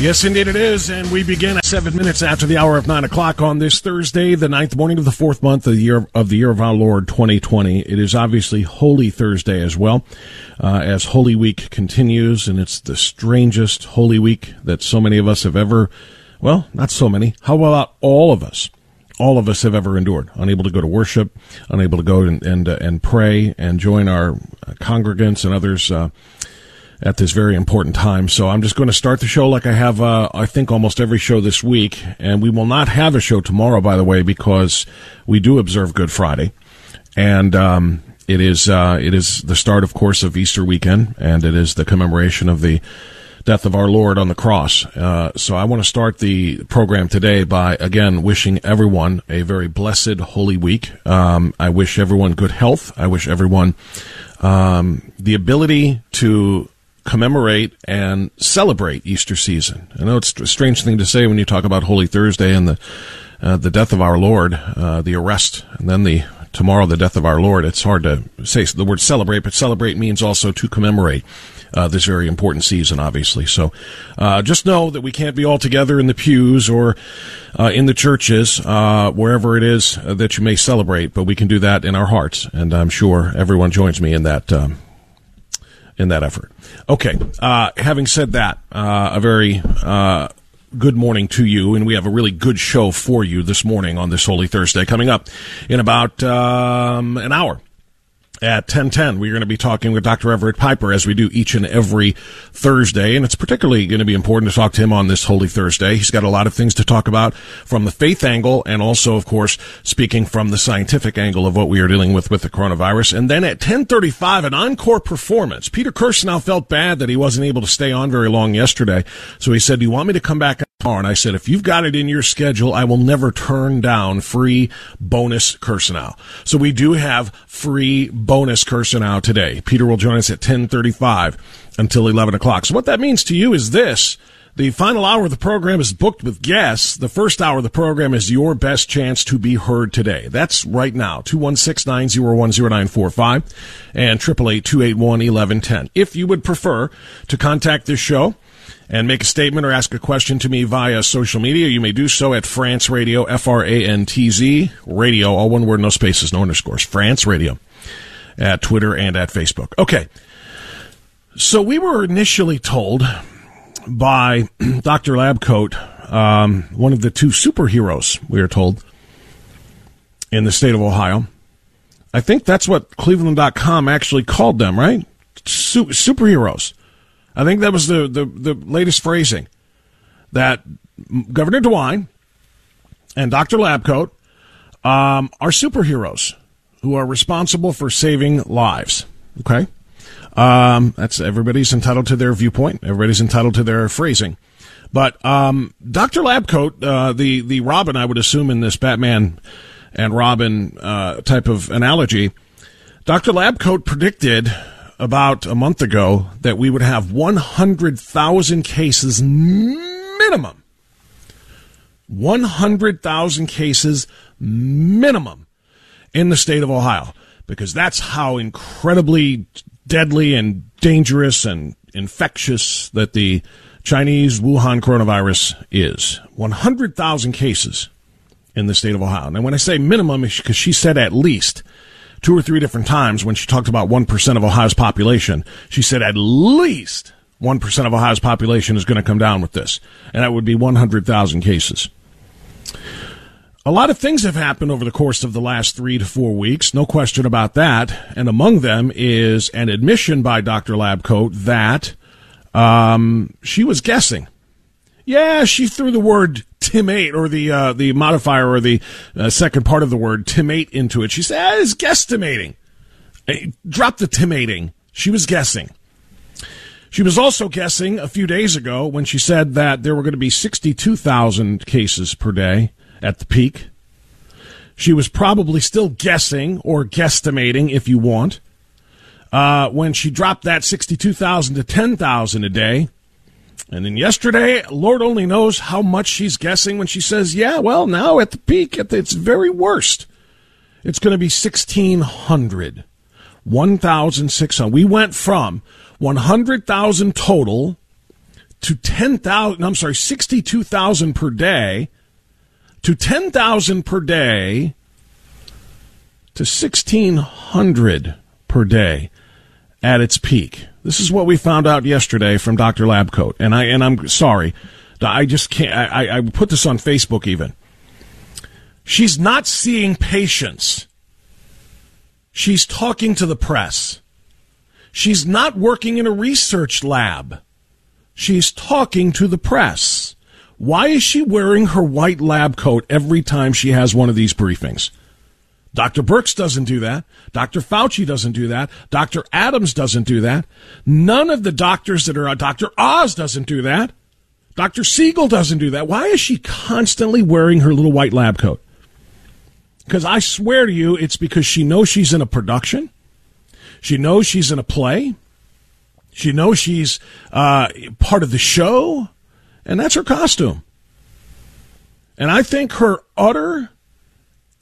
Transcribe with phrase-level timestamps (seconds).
[0.00, 3.02] Yes, indeed it is, and we begin at seven minutes after the hour of nine
[3.02, 6.28] o'clock on this Thursday, the ninth morning of the fourth month of the year of
[6.28, 7.80] the year of our Lord 2020.
[7.80, 10.04] It is obviously Holy Thursday as well,
[10.62, 15.26] uh, as Holy Week continues, and it's the strangest Holy Week that so many of
[15.26, 15.90] us have ever,
[16.40, 17.34] well, not so many.
[17.42, 18.70] How about all of us?
[19.20, 20.30] all of us have ever endured.
[20.34, 21.36] Unable to go to worship,
[21.68, 24.34] unable to go and and, uh, and pray and join our
[24.80, 26.10] congregants and others uh,
[27.00, 28.28] at this very important time.
[28.28, 31.00] So I'm just going to start the show like I have, uh, I think, almost
[31.00, 32.02] every show this week.
[32.18, 34.86] And we will not have a show tomorrow, by the way, because
[35.26, 36.52] we do observe Good Friday,
[37.16, 41.44] and um, it is uh, it is the start, of course, of Easter weekend, and
[41.44, 42.80] it is the commemoration of the
[43.44, 44.84] death of our Lord on the cross.
[44.84, 49.68] Uh, so I want to start the program today by again wishing everyone a very
[49.68, 50.90] blessed Holy Week.
[51.06, 52.92] Um, I wish everyone good health.
[52.98, 53.74] I wish everyone
[54.40, 56.68] um, the ability to
[57.08, 59.88] commemorate and celebrate Easter season.
[59.98, 62.68] I know it's a strange thing to say when you talk about Holy Thursday and
[62.68, 62.78] the
[63.40, 67.16] uh, the death of our Lord, uh, the arrest, and then the tomorrow the death
[67.16, 67.64] of our Lord.
[67.64, 71.24] It's hard to say the word celebrate, but celebrate means also to commemorate.
[71.74, 73.44] Uh, this very important season, obviously.
[73.44, 73.72] So,
[74.16, 76.96] uh, just know that we can't be all together in the pews or
[77.58, 81.46] uh, in the churches, uh, wherever it is that you may celebrate, but we can
[81.46, 84.78] do that in our hearts, and I'm sure everyone joins me in that um,
[85.98, 86.52] in that effort.
[86.88, 87.18] Okay.
[87.38, 90.28] Uh, having said that, uh, a very uh,
[90.76, 93.98] good morning to you, and we have a really good show for you this morning
[93.98, 94.84] on this Holy Thursday.
[94.84, 95.28] Coming up
[95.68, 97.60] in about um, an hour
[98.42, 101.54] at 1010 we're going to be talking with dr everett piper as we do each
[101.54, 102.12] and every
[102.52, 105.48] thursday and it's particularly going to be important to talk to him on this holy
[105.48, 105.96] thursday.
[105.96, 109.16] He's got a lot of things to talk about from the faith angle and also
[109.16, 112.50] of course speaking from the scientific angle of what we are dealing with with the
[112.50, 113.16] coronavirus.
[113.16, 115.68] And then at 1035 an encore performance.
[115.68, 119.04] Peter Kirsanow felt bad that he wasn't able to stay on very long yesterday
[119.38, 121.48] so he said do you want me to come back tomorrow and i said if
[121.48, 126.56] you've got it in your schedule i will never turn down free bonus Kirsanow so
[126.56, 129.60] we do have free bonus Kirsanow today.
[129.62, 131.36] Peter will join us at 1035
[131.76, 132.64] until 11 o'clock.
[132.64, 134.16] So what that means to you is this.
[134.54, 136.96] The final hour of the program is booked with guests.
[136.96, 140.28] The first hour of the program is your best chance to be heard today.
[140.28, 143.42] That's right now, 216-901-0945
[143.94, 145.90] and 888-281-1110.
[145.94, 146.90] If you would prefer
[147.28, 148.34] to contact this show,
[148.88, 151.92] and make a statement or ask a question to me via social media, you may
[151.92, 155.80] do so at Frantz Radio, F R A N T Z Radio, all one word,
[155.80, 156.82] no spaces, no underscores.
[156.82, 157.58] Frantz Radio
[158.38, 159.72] at Twitter and at Facebook.
[159.78, 160.08] Okay.
[161.36, 163.02] So we were initially told
[163.86, 164.48] by
[164.80, 165.12] Dr.
[165.14, 168.84] Labcoat, um, one of the two superheroes, we are told,
[170.32, 171.26] in the state of Ohio.
[172.12, 175.06] I think that's what Cleveland.com actually called them, right?
[175.44, 176.72] Su- superheroes.
[177.38, 179.46] I think that was the, the, the latest phrasing
[180.32, 180.64] that
[181.32, 182.08] Governor DeWine
[183.16, 183.58] and Dr.
[183.58, 184.10] Labcoat
[184.82, 186.34] um, are superheroes
[186.82, 189.06] who are responsible for saving lives.
[189.40, 189.68] Okay?
[190.36, 192.80] Um, that's everybody's entitled to their viewpoint.
[192.82, 194.36] Everybody's entitled to their phrasing.
[194.92, 196.22] But um, Dr.
[196.22, 199.38] Labcoat, uh, the the Robin, I would assume in this Batman
[199.92, 202.32] and Robin uh, type of analogy,
[203.04, 203.32] Dr.
[203.32, 204.52] Labcoat predicted
[204.98, 210.64] about a month ago that we would have 100,000 cases minimum.
[212.06, 214.06] 100,000 cases
[214.40, 215.46] minimum.
[216.14, 217.12] in the state of Ohio
[217.46, 219.46] because that's how incredibly
[219.86, 223.42] deadly and dangerous and infectious that the
[223.82, 226.20] Chinese Wuhan coronavirus is.
[226.34, 227.88] 100,000 cases
[228.54, 229.30] in the state of Ohio.
[229.30, 231.62] Now, when I say minimum, because she said at least
[232.20, 236.02] two or three different times when she talked about 1% of Ohio's population, she said
[236.02, 239.80] at least 1% of Ohio's population is going to come down with this.
[240.12, 241.88] And that would be 100,000 cases.
[243.64, 246.34] A lot of things have happened over the course of the last three to four
[246.34, 247.94] weeks, no question about that.
[248.16, 250.72] And among them is an admission by Dr.
[250.72, 251.94] Labcoat that
[252.54, 254.26] um, she was guessing.
[255.04, 258.80] Yeah, she threw the word timate or the uh, the modifier or the
[259.16, 261.10] uh, second part of the word timate into it.
[261.10, 262.54] She said, ah, "It's guesstimating."
[263.26, 264.72] Hey, drop the timating.
[264.92, 265.70] She was guessing.
[266.90, 270.12] She was also guessing a few days ago when she said that there were going
[270.12, 272.72] to be 62,000 cases per day
[273.02, 273.68] at the peak.
[274.74, 278.40] She was probably still guessing or guesstimating, if you want,
[279.32, 282.88] uh, when she dropped that 62,000 to 10,000 a day.
[283.70, 287.86] And then yesterday, Lord only knows how much she's guessing when she says, yeah, well,
[287.86, 290.06] now at the peak, at the, its very worst,
[290.84, 292.84] it's going to be 1,600.
[293.44, 294.72] 1,600.
[294.72, 295.62] We went from
[295.98, 297.76] 100,000 total
[298.62, 301.88] to 10,000, I'm sorry, 62,000 per day
[302.82, 304.74] to 10,000 per day
[306.34, 308.14] to 1,600
[308.46, 309.10] per day
[309.82, 310.67] at its peak.
[310.82, 312.84] This is what we found out yesterday from Dr.
[312.84, 313.34] Labcoat.
[313.38, 314.54] And I, and I'm sorry.
[315.00, 317.54] I just can't, I, I put this on Facebook even.
[318.84, 320.86] She's not seeing patients.
[322.32, 324.00] She's talking to the press.
[324.92, 327.40] She's not working in a research lab.
[328.14, 330.16] She's talking to the press.
[330.56, 334.34] Why is she wearing her white lab coat every time she has one of these
[334.34, 334.90] briefings?
[335.74, 336.02] Dr.
[336.02, 337.04] Birx doesn't do that.
[337.32, 337.60] Dr.
[337.60, 338.70] Fauci doesn't do that.
[338.90, 339.24] Dr.
[339.32, 340.46] Adams doesn't do that.
[340.86, 342.70] None of the doctors that are, Dr.
[342.76, 343.92] Oz doesn't do that.
[344.56, 344.82] Dr.
[344.82, 345.86] Siegel doesn't do that.
[345.86, 348.60] Why is she constantly wearing her little white lab coat?
[349.84, 352.90] Because I swear to you, it's because she knows she's in a production.
[353.80, 355.14] She knows she's in a play.
[356.10, 356.98] She knows she's
[357.32, 357.68] uh,
[358.00, 359.08] part of the show
[359.68, 360.64] and that's her costume.
[362.16, 363.68] And I think her utter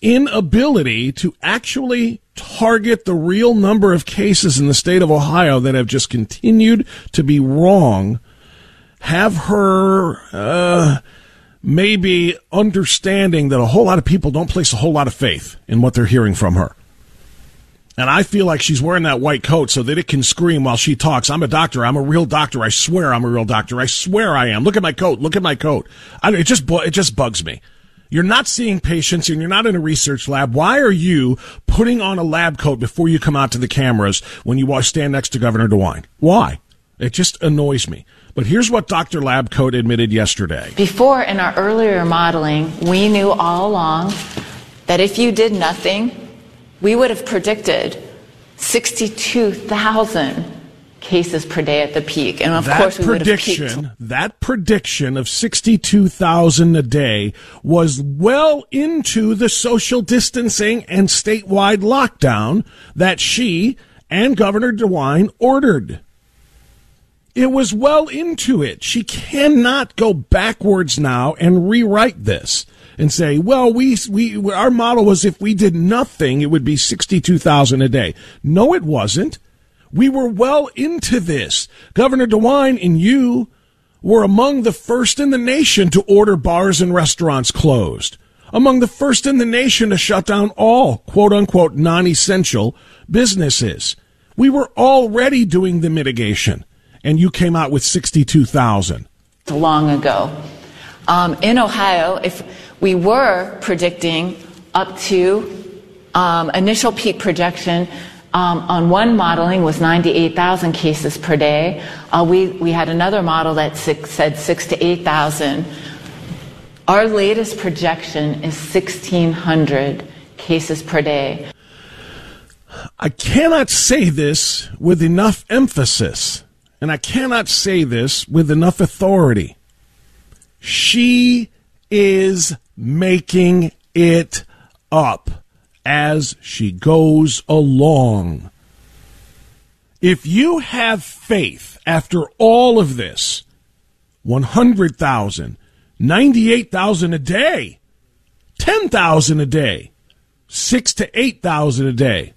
[0.03, 5.75] inability to actually target the real number of cases in the state of Ohio that
[5.75, 8.21] have just continued to be wrong
[9.01, 10.99] have her uh,
[11.63, 15.57] maybe understanding that a whole lot of people don't place a whole lot of faith
[15.69, 16.75] in what they're hearing from her.
[17.99, 20.77] And I feel like she's wearing that white coat so that it can scream while
[20.77, 21.31] she talks.
[21.31, 21.85] I'm a doctor.
[21.85, 22.63] I'm a real doctor.
[22.63, 23.81] I swear I'm a real doctor.
[23.81, 24.65] I swear I am.
[24.65, 25.19] Look at my coat.
[25.19, 25.89] Look at my coat.
[26.23, 27.63] I, it just it just bugs me.
[28.11, 30.55] You're not seeing patients and you're not in a research lab.
[30.55, 34.21] Why are you putting on a lab coat before you come out to the cameras
[34.45, 36.05] when you stand next to Governor DeWine?
[36.19, 36.61] Why?
[36.99, 38.07] It just annoys me.
[38.35, 39.21] But here's what Dr.
[39.21, 40.73] Labcoat admitted yesterday.
[40.77, 44.13] Before, in our earlier modeling, we knew all along
[44.87, 46.29] that if you did nothing,
[46.81, 48.03] we would have predicted
[48.57, 50.45] 62,000
[51.01, 52.41] cases per day at the peak.
[52.41, 54.09] And of that course, we prediction, would have peaked.
[54.09, 57.33] That prediction of 62,000 a day
[57.63, 63.77] was well into the social distancing and statewide lockdown that she
[64.11, 66.01] and Governor DeWine ordered.
[67.35, 68.83] It was well into it.
[68.83, 72.65] She cannot go backwards now and rewrite this
[72.97, 76.77] and say, well, we, we, our model was if we did nothing, it would be
[76.77, 78.15] 62,000 a day.
[78.43, 79.39] No, it wasn't.
[79.93, 81.69] We were well into this.
[81.95, 83.49] Governor DeWine and you
[84.03, 88.19] were among the first in the nation to order bars and restaurants closed.
[88.53, 92.77] Among the first in the nation to shut down all quote unquote non-essential
[93.11, 93.97] businesses.
[94.37, 96.65] We were already doing the mitigation
[97.03, 99.09] and you came out with 62,000.
[99.51, 100.35] Long ago.
[101.09, 102.43] Um, in Ohio, if
[102.81, 104.37] we were predicting
[104.75, 105.83] up to
[106.15, 107.89] um, initial peak projection
[108.37, 111.83] um, on one modeling was 98,000 cases per day.
[112.13, 115.65] Uh, we, we had another model that six, said 6 to 8,000.
[116.87, 121.51] Our latest projection is 1,600 cases per day.
[122.99, 126.45] I cannot say this with enough emphasis,
[126.79, 129.57] and I cannot say this with enough authority.
[130.59, 131.49] She
[131.91, 134.45] is making it
[134.93, 135.31] up
[135.87, 138.51] as she goes along.
[140.03, 143.45] If you have faith after all of this,
[144.25, 145.57] 100,000,
[145.99, 147.79] 98,000 a day,
[148.59, 149.93] 10,000 a day,
[150.49, 152.35] six to 8,000 a day.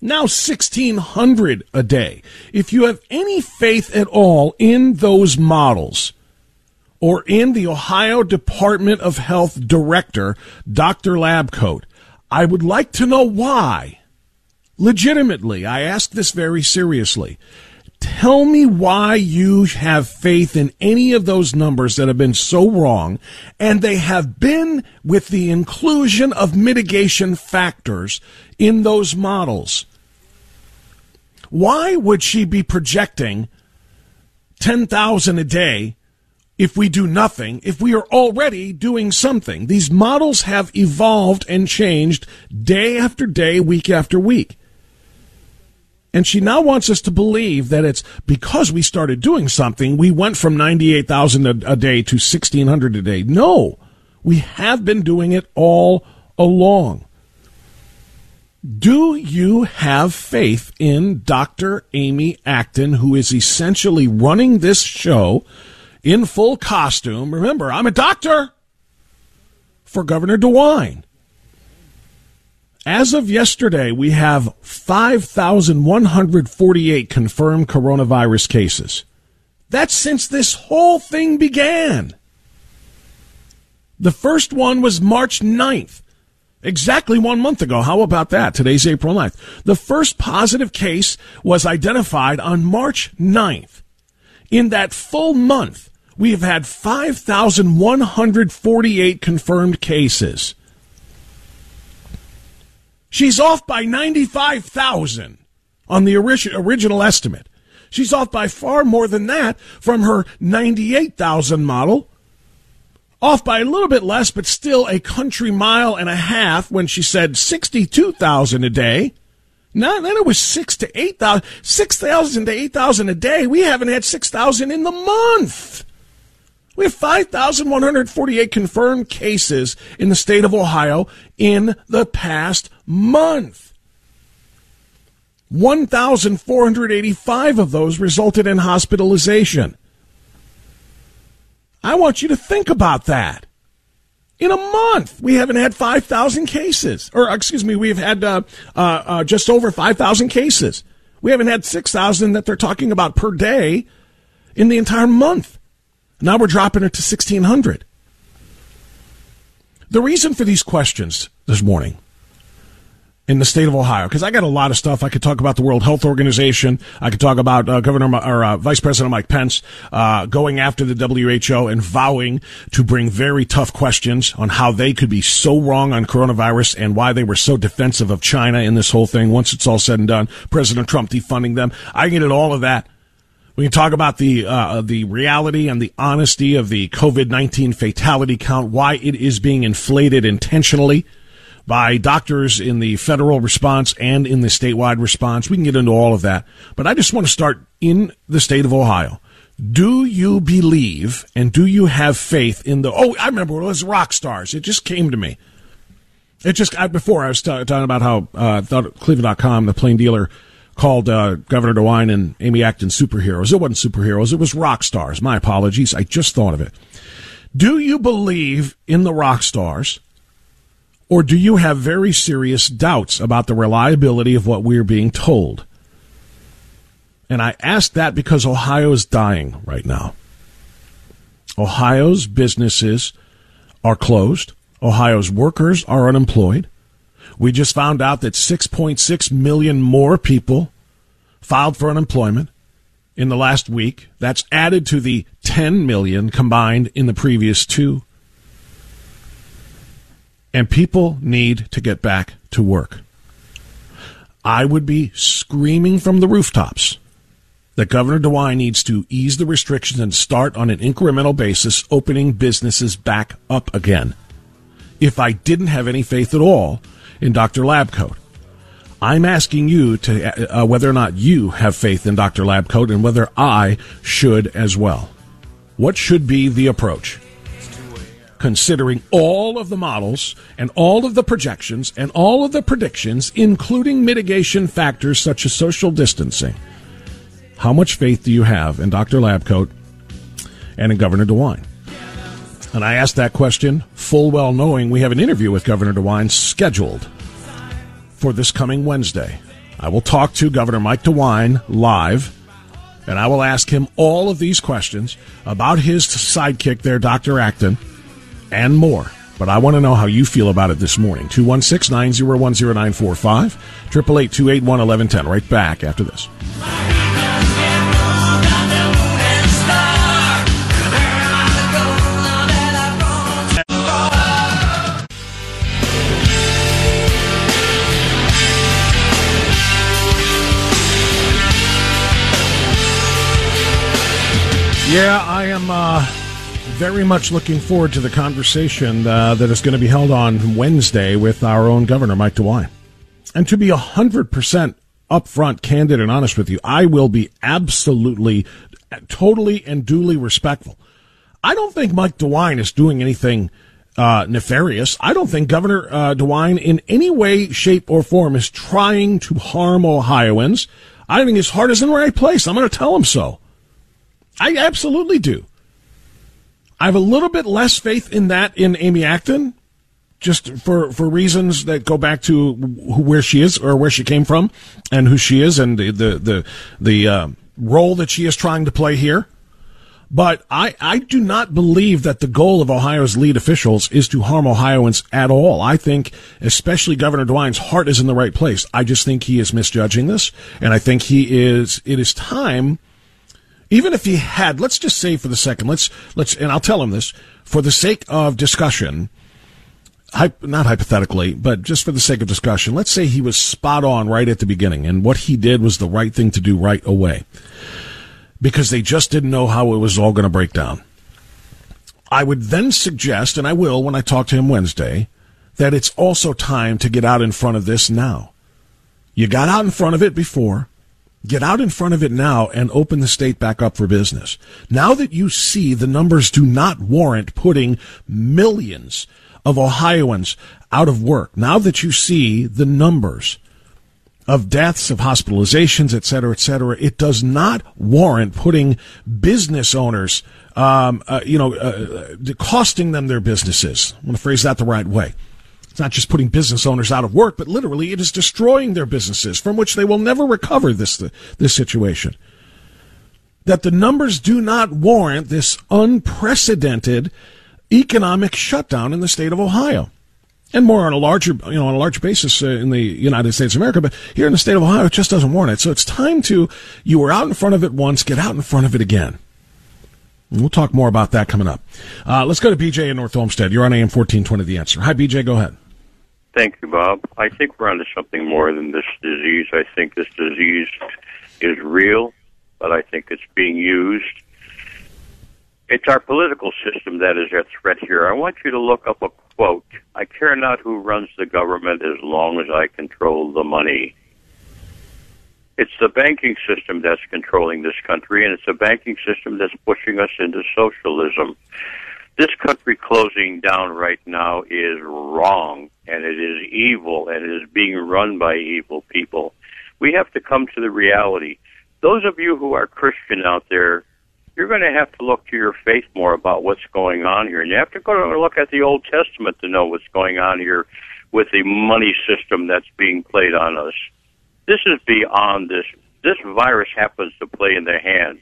[0.00, 2.22] Now 1,600 a day.
[2.52, 6.12] If you have any faith at all in those models,
[7.00, 10.36] or in the Ohio Department of Health Director,
[10.70, 11.12] Dr.
[11.12, 11.84] Labcoat,
[12.36, 14.00] I would like to know why.
[14.76, 17.38] Legitimately, I ask this very seriously.
[17.98, 22.70] Tell me why you have faith in any of those numbers that have been so
[22.70, 23.18] wrong,
[23.58, 28.20] and they have been with the inclusion of mitigation factors
[28.58, 29.86] in those models.
[31.48, 33.48] Why would she be projecting
[34.60, 35.96] 10,000 a day
[36.58, 39.66] if we do nothing, if we are already doing something?
[39.66, 42.26] These models have evolved and changed
[42.62, 44.58] day after day, week after week.
[46.14, 50.10] And she now wants us to believe that it's because we started doing something, we
[50.10, 53.22] went from 98,000 a day to 1,600 a day.
[53.22, 53.78] No,
[54.22, 56.06] we have been doing it all
[56.38, 57.04] along.
[58.66, 61.84] Do you have faith in Dr.
[61.92, 65.44] Amy Acton, who is essentially running this show
[66.06, 67.34] in full costume?
[67.34, 68.52] Remember, I'm a doctor
[69.82, 71.02] for Governor DeWine.
[72.86, 79.04] As of yesterday, we have 5,148 confirmed coronavirus cases.
[79.68, 82.14] That's since this whole thing began.
[83.98, 86.02] The first one was March 9th,
[86.62, 87.82] exactly one month ago.
[87.82, 88.54] How about that?
[88.54, 89.64] Today's April 9th.
[89.64, 93.82] The first positive case was identified on March 9th.
[94.48, 100.54] In that full month, we have had 5,148 confirmed cases.
[103.10, 105.38] She's off by 95,000
[105.88, 107.48] on the original estimate.
[107.90, 112.08] She's off by far more than that from her 98,000 model.
[113.22, 116.86] Off by a little bit less, but still a country mile and a half when
[116.86, 119.14] she said 62,000 a day.
[119.72, 123.46] Now, then it was six to 8,000, 6,000 to 8,000 a day.
[123.46, 125.84] We haven't had 6,000 in the month.
[126.76, 133.72] We have 5,148 confirmed cases in the state of Ohio in the past month.
[135.48, 139.78] 1,485 of those resulted in hospitalization.
[141.82, 143.46] I want you to think about that.
[144.38, 147.10] In a month, we haven't had 5,000 cases.
[147.14, 148.42] Or, excuse me, we've had uh,
[148.74, 150.84] uh, uh, just over 5,000 cases.
[151.22, 153.86] We haven't had 6,000 that they're talking about per day
[154.54, 155.55] in the entire month.
[156.20, 157.84] Now we're dropping it to 1600.
[159.90, 161.98] The reason for these questions this morning
[163.28, 165.02] in the state of Ohio, because I got a lot of stuff.
[165.02, 166.78] I could talk about the World Health Organization.
[167.00, 170.84] I could talk about uh, Governor or uh, Vice President Mike Pence uh, going after
[170.84, 172.40] the WHO and vowing
[172.72, 176.94] to bring very tough questions on how they could be so wrong on coronavirus and
[176.96, 179.30] why they were so defensive of China in this whole thing.
[179.30, 181.72] Once it's all said and done, President Trump defunding them.
[181.94, 182.86] I get into all of that.
[183.56, 187.72] We can talk about the uh, the reality and the honesty of the COVID nineteen
[187.72, 191.06] fatality count, why it is being inflated intentionally
[191.66, 195.48] by doctors in the federal response and in the statewide response.
[195.48, 196.46] We can get into all of that,
[196.76, 199.20] but I just want to start in the state of Ohio.
[199.58, 202.92] Do you believe and do you have faith in the?
[202.92, 204.52] Oh, I remember it was rock stars.
[204.52, 205.38] It just came to me.
[206.44, 210.28] It just I, before I was t- talking about how uh, Cleveland.com, the plain dealer
[210.76, 213.52] called uh, Governor DeWine and Amy Acton superheroes.
[213.52, 215.20] It wasn't superheroes, it was rock stars.
[215.20, 215.94] My apologies.
[215.94, 216.72] I just thought of it.
[217.56, 219.98] Do you believe in the rock stars,
[221.08, 225.64] or do you have very serious doubts about the reliability of what we're being told?
[227.30, 230.14] And I ask that because Ohio is dying right now.
[231.58, 233.12] Ohio's businesses
[233.82, 234.52] are closed.
[234.82, 236.68] Ohio's workers are unemployed.
[237.38, 240.72] We just found out that 6.6 million more people
[241.40, 242.48] filed for unemployment
[243.16, 244.08] in the last week.
[244.18, 248.02] That's added to the 10 million combined in the previous two.
[250.52, 253.00] And people need to get back to work.
[254.44, 256.98] I would be screaming from the rooftops
[257.74, 262.32] that Governor DeWine needs to ease the restrictions and start on an incremental basis opening
[262.32, 264.14] businesses back up again.
[264.98, 266.80] If I didn't have any faith at all
[267.20, 267.62] in Dr.
[267.62, 268.16] Labcoat.
[269.00, 272.44] I'm asking you to uh, whether or not you have faith in Dr.
[272.44, 275.10] Labcoat and whether I should as well.
[275.76, 277.18] What should be the approach?
[278.38, 283.32] Considering all of the models and all of the projections and all of the predictions,
[283.34, 286.54] including mitigation factors such as social distancing,
[287.58, 289.18] how much faith do you have in Dr.
[289.18, 289.70] Labcoat
[290.78, 291.64] and in Governor DeWine?
[292.76, 296.30] And I asked that question full well knowing we have an interview with Governor DeWine
[296.30, 297.08] scheduled
[298.10, 299.40] for this coming Wednesday.
[299.80, 302.36] I will talk to Governor Mike DeWine live,
[303.06, 305.16] and I will ask him all of these questions
[305.46, 307.40] about his sidekick there, Dr.
[307.40, 307.78] Acton,
[308.52, 309.10] and more.
[309.38, 311.30] But I want to know how you feel about it this morning.
[311.30, 313.54] 216 901 0945,
[313.86, 315.26] 888 281 1110.
[315.26, 316.28] Right back after this.
[334.96, 336.06] Yeah, I am uh,
[336.78, 340.56] very much looking forward to the conversation uh, that is going to be held on
[340.56, 342.70] Wednesday with our own governor, Mike DeWine.
[343.34, 344.74] And to be 100%
[345.10, 348.46] upfront, candid, and honest with you, I will be absolutely,
[349.08, 350.78] totally, and duly respectful.
[351.44, 353.50] I don't think Mike DeWine is doing anything
[353.98, 354.96] uh, nefarious.
[354.98, 359.34] I don't think Governor uh, DeWine in any way, shape, or form is trying to
[359.34, 360.68] harm Ohioans.
[361.06, 362.48] I think his heart is in the right place.
[362.48, 363.40] I'm going to tell him so.
[364.38, 365.46] I absolutely do.
[366.78, 369.54] I have a little bit less faith in that in Amy Acton,
[370.20, 374.24] just for, for reasons that go back to where she is or where she came
[374.24, 374.50] from
[374.92, 376.44] and who she is and the, the, the,
[376.80, 379.26] the uh, role that she is trying to play here.
[380.10, 384.22] But I, I do not believe that the goal of Ohio's lead officials is to
[384.22, 385.60] harm Ohioans at all.
[385.60, 388.66] I think, especially Governor DeWine's heart is in the right place.
[388.72, 391.82] I just think he is misjudging this, and I think he is.
[391.84, 392.78] It is time
[393.70, 396.82] even if he had, let's just say for the second, let's let's, and I'll tell
[396.82, 397.12] him this
[397.44, 399.08] for the sake of discussion,
[400.40, 402.74] not hypothetically, but just for the sake of discussion.
[402.74, 405.78] Let's say he was spot on right at the beginning, and what he did was
[405.78, 407.24] the right thing to do right away,
[408.40, 410.82] because they just didn't know how it was all going to break down.
[412.10, 415.08] I would then suggest, and I will when I talk to him Wednesday,
[415.56, 418.32] that it's also time to get out in front of this now.
[419.14, 420.68] You got out in front of it before.
[421.26, 424.38] Get out in front of it now and open the state back up for business.
[424.70, 429.06] Now that you see the numbers do not warrant putting millions
[429.44, 430.36] of Ohioans
[430.70, 433.38] out of work, now that you see the numbers
[434.28, 438.76] of deaths, of hospitalizations, et cetera, et cetera, it does not warrant putting
[439.20, 440.22] business owners,
[440.56, 443.94] um, uh, you know, uh, uh costing them their businesses.
[443.98, 445.14] I'm going to phrase that the right way.
[445.76, 448.86] It's not just putting business owners out of work, but literally it is destroying their
[448.86, 450.96] businesses from which they will never recover this,
[451.36, 452.16] this situation.
[453.44, 457.12] That the numbers do not warrant this unprecedented
[457.70, 459.90] economic shutdown in the state of Ohio.
[460.54, 463.32] And more on a larger, you know, on a large basis uh, in the United
[463.32, 465.60] States of America, but here in the state of Ohio, it just doesn't warrant it.
[465.60, 466.48] So it's time to,
[466.84, 469.18] you were out in front of it once, get out in front of it again.
[470.30, 471.60] We'll talk more about that coming up.
[472.06, 473.52] Uh, let's go to BJ in North Olmsted.
[473.52, 474.80] You're on AM 1420 The Answer.
[474.80, 475.54] Hi, BJ, go ahead.
[476.36, 477.00] Thank you, Bob.
[477.16, 479.46] I think we're onto something more than this disease.
[479.54, 480.68] I think this disease
[481.40, 482.12] is real,
[482.58, 484.04] but I think it's being used.
[485.70, 488.06] It's our political system that is at threat here.
[488.06, 489.64] I want you to look up a quote.
[489.94, 493.96] I care not who runs the government as long as I control the money.
[495.56, 499.98] It's the banking system that's controlling this country, and it's the banking system that's pushing
[499.98, 501.34] us into socialism.
[502.18, 507.48] This country closing down right now is wrong and it is evil and it is
[507.52, 509.34] being run by evil people.
[509.80, 511.38] We have to come to the reality.
[511.82, 513.84] Those of you who are Christian out there,
[514.34, 517.42] you're going to have to look to your faith more about what's going on here.
[517.42, 520.18] And you have to go and look at the Old Testament to know what's going
[520.18, 520.66] on here
[521.12, 523.74] with the money system that's being played on us.
[524.46, 525.64] This is beyond this.
[526.02, 528.20] This virus happens to play in their hands.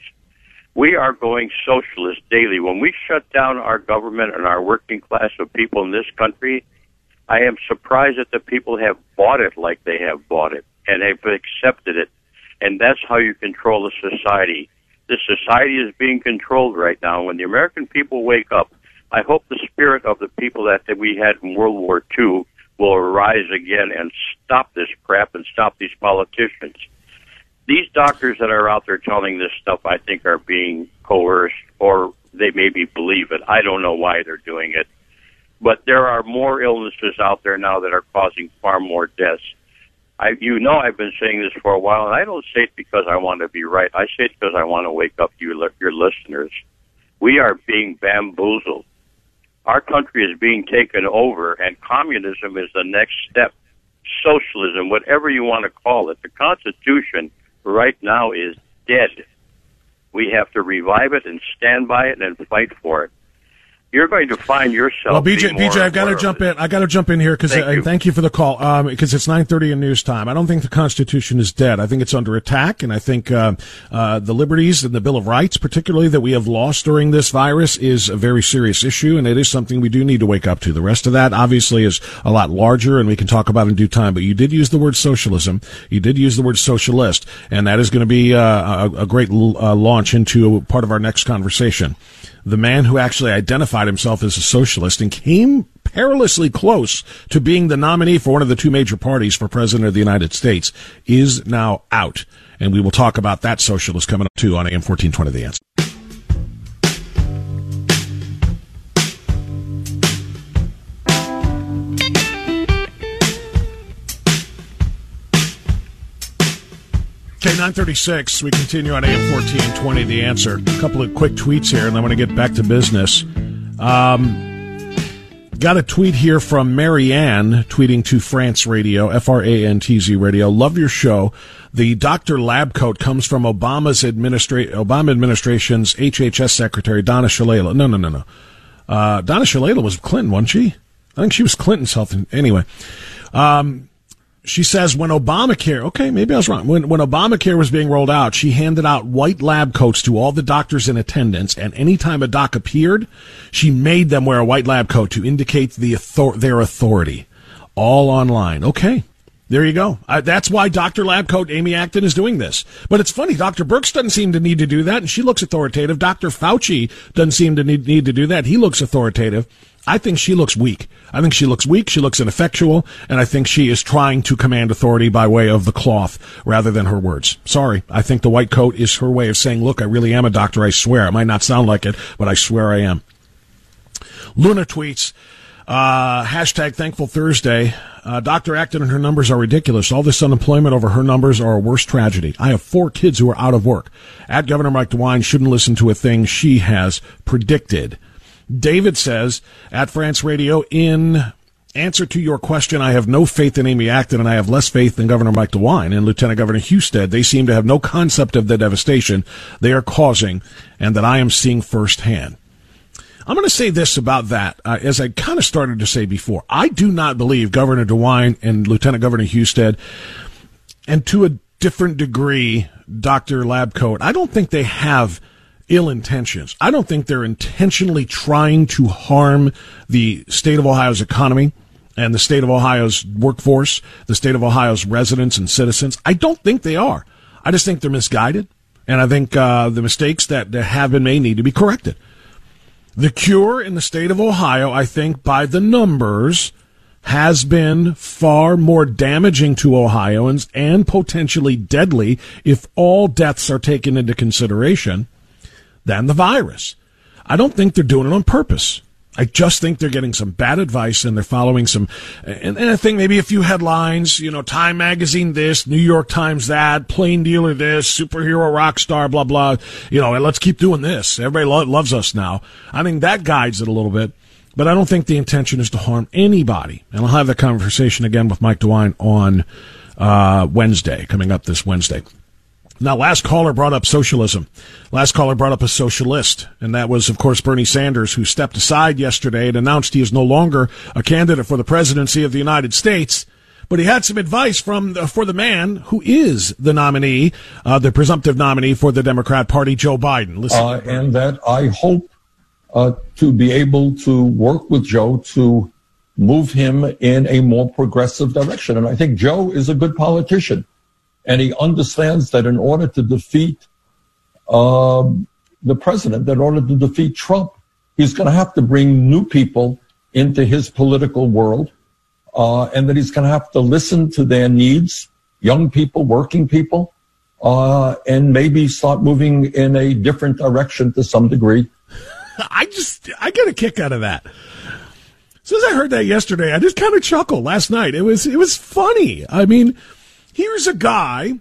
[0.77, 2.59] We are going socialist daily.
[2.59, 6.65] When we shut down our government and our working class of people in this country,
[7.29, 11.03] I am surprised that the people have bought it like they have bought it and
[11.03, 12.11] have accepted it.
[12.61, 14.69] And that's how you control a society.
[15.09, 17.23] This society is being controlled right now.
[17.23, 18.73] When the American people wake up,
[19.13, 22.47] I hope the spirit of the people that we had in World War II
[22.79, 24.11] will arise again and
[24.45, 26.75] stop this crap and stop these politicians.
[27.67, 32.13] These doctors that are out there telling this stuff, I think, are being coerced or
[32.35, 33.41] they maybe believe it.
[33.49, 34.87] I don't know why they're doing it.
[35.61, 39.43] But there are more illnesses out there now that are causing far more deaths.
[40.19, 42.73] I, you know, I've been saying this for a while, and I don't say it
[42.77, 43.91] because I want to be right.
[43.95, 46.51] I say it because I want to wake up you, your listeners.
[47.21, 48.85] We are being bamboozled.
[49.65, 53.55] Our country is being taken over, and communism is the next step.
[54.23, 57.31] Socialism, whatever you want to call it, the Constitution
[57.65, 59.11] right now is dead.
[60.13, 63.11] We have to revive it and stand by it and fight for it.
[63.95, 65.13] You're going to find yourself.
[65.13, 66.59] Well, BJ, BJ, I've got to jump in.
[66.59, 68.57] I got to jump in here because thank, uh, thank, you for the call.
[68.83, 70.29] Because um, it's nine thirty in news time.
[70.29, 71.79] I don't think the Constitution is dead.
[71.79, 73.55] I think it's under attack, and I think uh,
[73.93, 77.31] uh, the liberties and the Bill of Rights, particularly that we have lost during this
[77.31, 80.49] virus, is a very serious issue, and it is something we do need to wake
[80.49, 80.73] up to.
[80.73, 83.77] The rest of that, obviously, is a lot larger, and we can talk about in
[83.77, 84.13] due time.
[84.13, 85.61] But you did use the word socialism.
[85.89, 89.07] You did use the word socialist, and that is going to be uh, a, a,
[89.07, 91.95] great uh, launch into part of our next conversation
[92.45, 97.69] the man who actually identified himself as a socialist and came perilously close to being
[97.69, 100.73] the nominee for one of the two major parties for president of the United States,
[101.07, 102.25] is now out.
[102.61, 105.61] And we will talk about that socialist coming up too on AM 1420 The Answer.
[117.65, 118.43] 936.
[118.43, 120.57] We continue on AM 1420, The Answer.
[120.59, 123.23] A couple of quick tweets here, and I want to get back to business.
[123.79, 124.95] Um,
[125.59, 129.99] got a tweet here from Marianne tweeting to Frantz Radio, F R A N T
[129.99, 130.51] Z Radio.
[130.51, 131.33] Love your show.
[131.73, 132.39] The Dr.
[132.39, 137.75] Lab coat comes from Obama's administra- Obama administration's HHS secretary, Donna Shalala.
[137.75, 138.25] No, no, no, no.
[138.87, 140.75] Uh, Donna Shalala was Clinton, wasn't she?
[141.17, 142.15] I think she was Clinton's health.
[142.31, 142.67] Anyway.
[143.33, 143.89] Um,
[144.45, 146.67] she says when Obamacare, okay, maybe I was wrong.
[146.67, 150.33] When, when Obamacare was being rolled out, she handed out white lab coats to all
[150.33, 151.57] the doctors in attendance.
[151.57, 153.07] And anytime a doc appeared,
[153.51, 157.27] she made them wear a white lab coat to indicate the author- their authority.
[157.75, 158.63] All online.
[158.63, 159.03] Okay.
[159.49, 159.99] There you go.
[160.09, 161.05] Uh, that's why Dr.
[161.05, 162.65] Lab Coat Amy Acton is doing this.
[162.89, 163.65] But it's funny, Dr.
[163.65, 165.99] Birx doesn't seem to need to do that, and she looks authoritative.
[165.99, 166.29] Dr.
[166.29, 168.47] Fauci doesn't seem to need, need to do that.
[168.47, 169.47] He looks authoritative.
[169.87, 170.89] I think she looks weak.
[171.13, 171.91] I think she looks weak.
[171.91, 172.87] She looks ineffectual.
[173.09, 176.71] And I think she is trying to command authority by way of the cloth rather
[176.71, 177.39] than her words.
[177.45, 177.83] Sorry.
[177.91, 180.31] I think the white coat is her way of saying, look, I really am a
[180.31, 180.65] doctor.
[180.65, 181.07] I swear.
[181.07, 183.03] It might not sound like it, but I swear I am.
[184.37, 185.13] Luna tweets,
[185.69, 187.75] uh, hashtag thankful Thursday.
[188.05, 188.55] Uh, Dr.
[188.55, 189.91] Acton and her numbers are ridiculous.
[189.91, 192.35] All this unemployment over her numbers are a worse tragedy.
[192.39, 193.91] I have four kids who are out of work.
[194.29, 197.99] At Governor Mike DeWine shouldn't listen to a thing she has predicted.
[198.53, 199.41] David says
[199.73, 201.33] at Frantz Radio, in
[201.75, 204.69] answer to your question, I have no faith in Amy Acton and I have less
[204.69, 207.11] faith in Governor Mike DeWine and Lieutenant Governor Husted.
[207.11, 209.25] They seem to have no concept of the devastation
[209.61, 210.43] they are causing
[210.79, 212.37] and that I am seeing firsthand.
[213.27, 216.05] I'm going to say this about that, uh, as I kind of started to say
[216.05, 216.45] before.
[216.49, 219.79] I do not believe Governor DeWine and Lieutenant Governor Husted,
[220.87, 222.69] and to a different degree,
[223.01, 223.45] Dr.
[223.45, 225.23] Labcoat, I don't think they have–
[225.69, 226.57] ill intentions.
[226.61, 229.53] I don't think they're intentionally trying to harm
[229.89, 231.53] the state of Ohio's economy
[231.97, 235.97] and the state of Ohio's workforce, the state of Ohio's residents and citizens.
[236.05, 237.07] I don't think they are.
[237.45, 238.49] I just think they're misguided,
[238.87, 241.97] and I think uh, the mistakes that, have been made need to be corrected.
[242.97, 246.53] The cure in the state of Ohio, I think, by the numbers,
[247.03, 253.97] has been far more damaging to Ohioans and potentially deadly if all deaths are taken
[253.97, 255.07] into consideration
[255.85, 256.77] than the virus.
[257.27, 258.83] I don't think they're doing it on purpose.
[259.17, 261.87] I just think they're getting some bad advice and they're following some,
[262.25, 266.09] and, and I think maybe a few headlines, you know, Time Magazine this, New York
[266.09, 269.57] Times that, Plain Dealer this, superhero rock star, blah, blah,
[269.89, 271.21] you know, let's keep doing this.
[271.21, 272.43] Everybody lo- loves us now.
[272.73, 274.11] I think that guides it a little bit,
[274.57, 276.83] but I don't think the intention is to harm anybody.
[276.91, 279.45] And I'll have that conversation again with Mike DeWine on,
[279.97, 282.03] uh, Wednesday, coming up this Wednesday.
[282.81, 284.49] Now, last caller brought up socialism.
[284.91, 288.57] Last caller brought up a socialist, and that was, of course, Bernie Sanders, who stepped
[288.57, 292.39] aside yesterday and announced he is no longer a candidate for the presidency of the
[292.39, 293.27] United States.
[293.69, 297.33] But he had some advice from for the man who is the nominee,
[297.65, 300.39] uh, the presumptive nominee for the Democrat Party, Joe Biden.
[300.39, 302.11] Listen, uh, and that I hope
[302.75, 305.73] uh, to be able to work with Joe to
[306.17, 308.77] move him in a more progressive direction.
[308.77, 310.67] And I think Joe is a good politician
[311.25, 313.67] and he understands that in order to defeat
[314.49, 315.27] um,
[315.63, 317.53] the president, that in order to defeat Trump,
[317.97, 319.81] he's going to have to bring new people
[320.13, 321.73] into his political world,
[322.35, 325.09] uh, and that he's going to have to listen to their needs,
[325.41, 326.93] young people, working people,
[327.43, 331.69] uh, and maybe start moving in a different direction to some degree.
[332.51, 334.27] I just, I get a kick out of that.
[335.45, 337.95] As I heard that yesterday, I just kind of chuckled last night.
[337.95, 339.27] It was, it was funny.
[339.29, 339.77] I mean,
[340.35, 341.35] Here's a guy,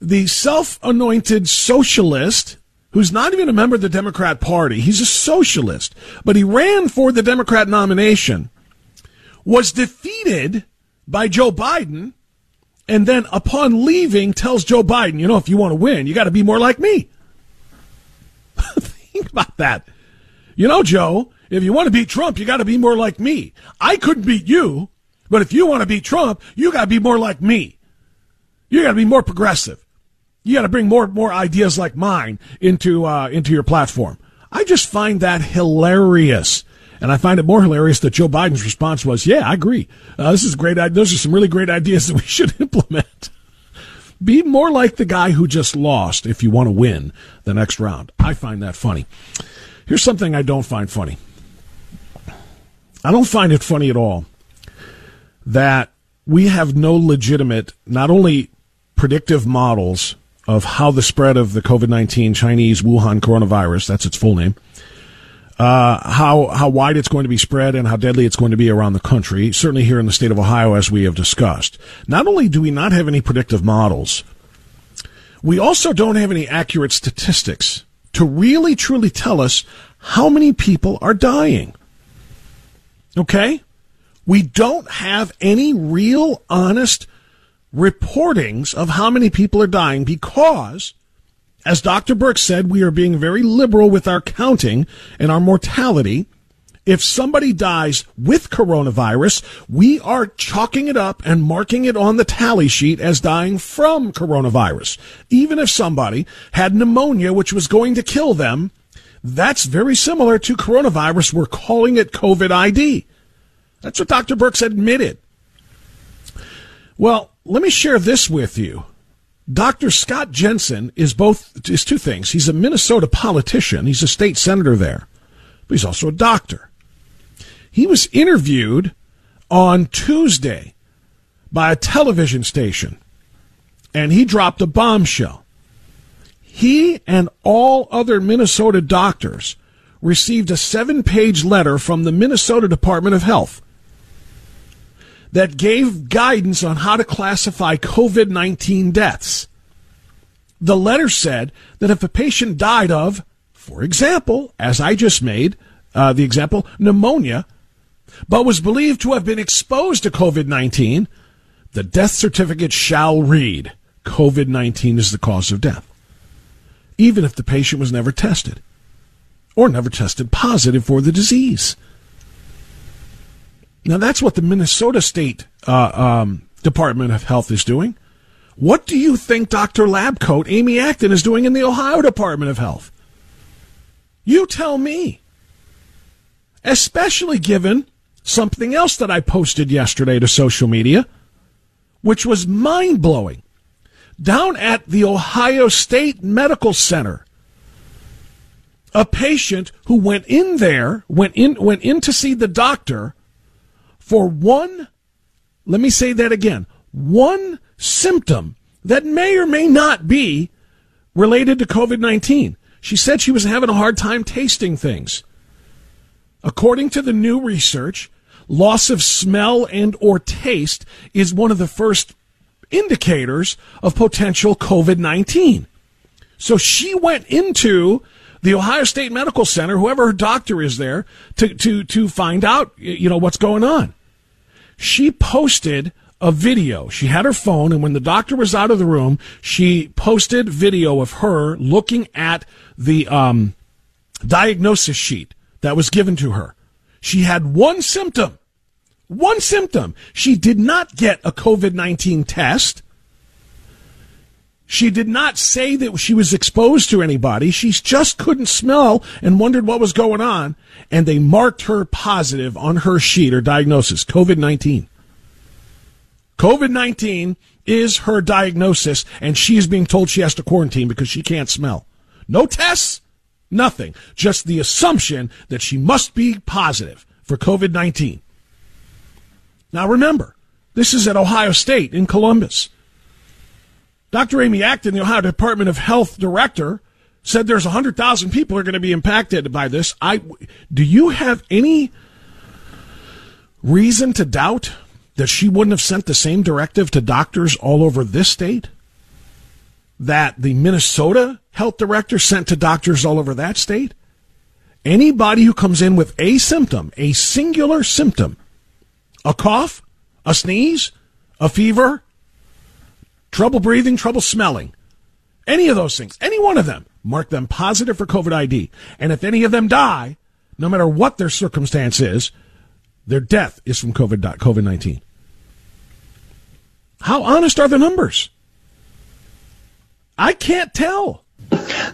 [0.00, 2.56] the self anointed socialist,
[2.92, 4.80] who's not even a member of the Democrat Party.
[4.80, 8.48] He's a socialist, but he ran for the Democrat nomination,
[9.44, 10.64] was defeated
[11.06, 12.14] by Joe Biden,
[12.88, 16.14] and then upon leaving tells Joe Biden, you know, if you want to win, you
[16.14, 17.10] got to be more like me.
[18.56, 19.86] Think about that.
[20.54, 23.20] You know, Joe, if you want to beat Trump, you got to be more like
[23.20, 23.52] me.
[23.78, 24.88] I couldn't beat you,
[25.28, 27.78] but if you want to beat Trump, you got to be more like me.
[28.68, 29.84] You got to be more progressive.
[30.42, 34.18] You got to bring more more ideas like mine into uh, into your platform.
[34.50, 36.64] I just find that hilarious.
[36.98, 39.88] And I find it more hilarious that Joe Biden's response was, "Yeah, I agree.
[40.18, 40.74] Uh, this is great.
[40.94, 43.30] Those are some really great ideas that we should implement."
[44.22, 47.12] Be more like the guy who just lost if you want to win
[47.44, 48.12] the next round.
[48.18, 49.04] I find that funny.
[49.84, 51.18] Here's something I don't find funny.
[53.04, 54.24] I don't find it funny at all
[55.46, 55.92] that
[56.26, 58.50] we have no legitimate, not only
[58.96, 60.16] predictive models
[60.48, 64.56] of how the spread of the COVID 19 Chinese Wuhan coronavirus, that's its full name,
[65.58, 68.56] uh, how, how wide it's going to be spread and how deadly it's going to
[68.56, 71.78] be around the country, certainly here in the state of Ohio, as we have discussed.
[72.06, 74.24] Not only do we not have any predictive models,
[75.42, 79.64] we also don't have any accurate statistics to really truly tell us
[79.98, 81.74] how many people are dying.
[83.16, 83.62] Okay?
[84.26, 87.06] We don't have any real honest
[87.74, 90.94] reportings of how many people are dying because,
[91.64, 92.16] as Dr.
[92.16, 94.86] Birx said, we are being very liberal with our counting
[95.18, 96.26] and our mortality.
[96.84, 102.24] If somebody dies with coronavirus, we are chalking it up and marking it on the
[102.24, 104.96] tally sheet as dying from coronavirus.
[105.28, 108.70] Even if somebody had pneumonia, which was going to kill them,
[109.22, 111.32] that's very similar to coronavirus.
[111.32, 113.06] We're calling it COVID ID.
[113.82, 114.36] That's what Dr.
[114.36, 115.18] Birx admitted.
[116.98, 118.84] Well, let me share this with you.
[119.52, 119.90] Dr.
[119.90, 122.32] Scott Jensen is both is two things.
[122.32, 123.86] He's a Minnesota politician.
[123.86, 125.06] He's a state senator there,
[125.68, 126.70] but he's also a doctor.
[127.70, 128.94] He was interviewed
[129.50, 130.74] on Tuesday
[131.52, 132.98] by a television station,
[133.94, 135.44] and he dropped a bombshell.
[136.40, 139.56] He and all other Minnesota doctors
[140.02, 143.60] received a seven page letter from the Minnesota Department of Health
[145.36, 149.48] that gave guidance on how to classify COVID 19 deaths.
[150.62, 153.22] The letter said that if a patient died of,
[153.52, 155.58] for example, as I just made
[155.94, 157.44] uh, the example, pneumonia,
[158.26, 161.06] but was believed to have been exposed to COVID 19,
[161.72, 163.72] the death certificate shall read
[164.06, 165.86] COVID 19 is the cause of death,
[166.96, 168.62] even if the patient was never tested
[169.54, 171.76] or never tested positive for the disease.
[173.86, 177.96] Now, that's what the Minnesota State uh, um, Department of Health is doing.
[178.56, 179.86] What do you think Dr.
[179.86, 182.90] Labcoat, Amy Acton, is doing in the Ohio Department of Health?
[184.24, 185.20] You tell me.
[186.64, 187.86] Especially given
[188.24, 191.06] something else that I posted yesterday to social media,
[192.00, 193.42] which was mind blowing.
[194.20, 197.24] Down at the Ohio State Medical Center,
[198.92, 203.14] a patient who went in there, went in, went in to see the doctor
[204.06, 204.86] for one,
[205.64, 210.48] let me say that again, one symptom that may or may not be
[211.12, 212.56] related to COVID 19.
[212.80, 215.24] She said she was having a hard time tasting things.
[216.44, 218.08] According to the new research,
[218.46, 222.14] loss of smell and or taste is one of the first
[222.70, 225.66] indicators of potential COVID-19.
[226.38, 228.04] So she went into
[228.46, 231.04] the Ohio State Medical Center, whoever her doctor is there,
[231.36, 233.92] to, to, to find out, you know, what's going on
[234.76, 236.88] she posted a video.
[236.88, 240.48] She had her phone, and when the doctor was out of the room, she posted
[240.48, 242.44] video of her looking at
[242.78, 243.54] the um,
[244.26, 246.54] diagnosis sheet that was given to her.
[247.00, 248.38] She had one symptom.
[249.08, 249.94] One symptom.
[250.12, 252.82] She did not get a COVID 19 test.
[254.66, 257.50] She did not say that she was exposed to anybody.
[257.52, 260.56] She just couldn't smell and wondered what was going on.
[260.90, 264.88] And they marked her positive on her sheet or diagnosis, COVID 19.
[266.38, 271.08] COVID 19 is her diagnosis, and she is being told she has to quarantine because
[271.08, 271.86] she can't smell.
[272.28, 273.00] No tests,
[273.50, 273.94] nothing.
[274.14, 278.20] Just the assumption that she must be positive for COVID 19.
[279.72, 280.34] Now remember,
[280.74, 282.68] this is at Ohio State in Columbus.
[284.10, 284.40] Dr.
[284.40, 286.80] Amy Acton, the Ohio Department of Health director,
[287.22, 289.94] said there's 100,000 people are going to be impacted by this.
[290.00, 290.22] I,
[290.72, 291.90] do you have any
[293.62, 294.72] reason to doubt
[295.16, 298.68] that she wouldn't have sent the same directive to doctors all over this state?
[299.98, 303.92] That the Minnesota health director sent to doctors all over that state?
[304.84, 308.36] Anybody who comes in with a symptom, a singular symptom,
[309.24, 309.82] a cough,
[310.24, 310.92] a sneeze,
[311.40, 312.04] a fever,
[313.36, 314.74] trouble breathing, trouble smelling,
[315.46, 318.70] any of those things, any one of them, mark them positive for COVID ID.
[318.98, 320.16] And if any of them die,
[320.56, 322.30] no matter what their circumstance is,
[323.06, 325.02] their death is from COVID COVID nineteen.
[327.02, 328.30] How honest are the numbers?
[330.16, 331.22] I can't tell.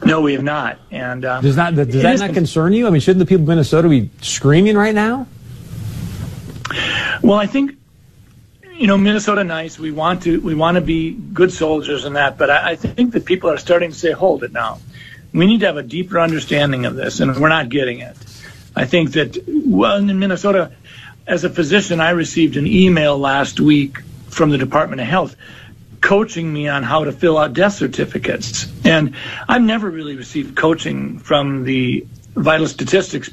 [0.06, 0.78] No, we have not.
[0.92, 2.86] And uh, does that does that not concern you?
[2.86, 5.26] I mean, shouldn't the people of Minnesota be screaming right now?
[7.20, 7.76] Well, I think
[8.74, 9.78] you know Minnesota nice.
[9.78, 13.12] We want to we want to be good soldiers in that, but I, I think
[13.12, 14.78] that people are starting to say, "Hold it now."
[15.32, 18.16] We need to have a deeper understanding of this, and we're not getting it.
[18.76, 20.72] I think that well in Minnesota,
[21.26, 25.36] as a physician, I received an email last week from the Department of Health
[26.00, 28.66] coaching me on how to fill out death certificates.
[28.84, 29.14] And
[29.48, 33.30] I've never really received coaching from the vital statistics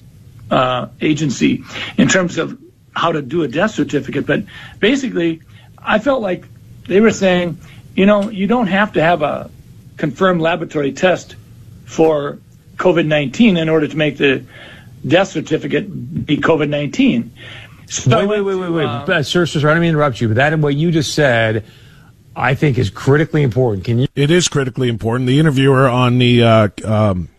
[0.51, 1.63] uh, agency
[1.97, 2.57] in terms of
[2.95, 4.25] how to do a death certificate.
[4.25, 4.43] But
[4.79, 5.41] basically,
[5.77, 6.45] I felt like
[6.87, 7.57] they were saying,
[7.95, 9.49] you know, you don't have to have a
[9.97, 11.35] confirmed laboratory test
[11.85, 12.39] for
[12.77, 14.45] COVID 19 in order to make the
[15.05, 17.31] death certificate be COVID 19.
[17.87, 18.85] So wait, wait, wait, wait, wait.
[18.85, 21.13] Uh, sir, sir, I don't mean to interrupt you, but that and what you just
[21.15, 21.65] said
[22.35, 23.85] I think is critically important.
[23.85, 24.07] Can you?
[24.15, 25.27] It is critically important.
[25.27, 27.29] The interviewer on the uh, um,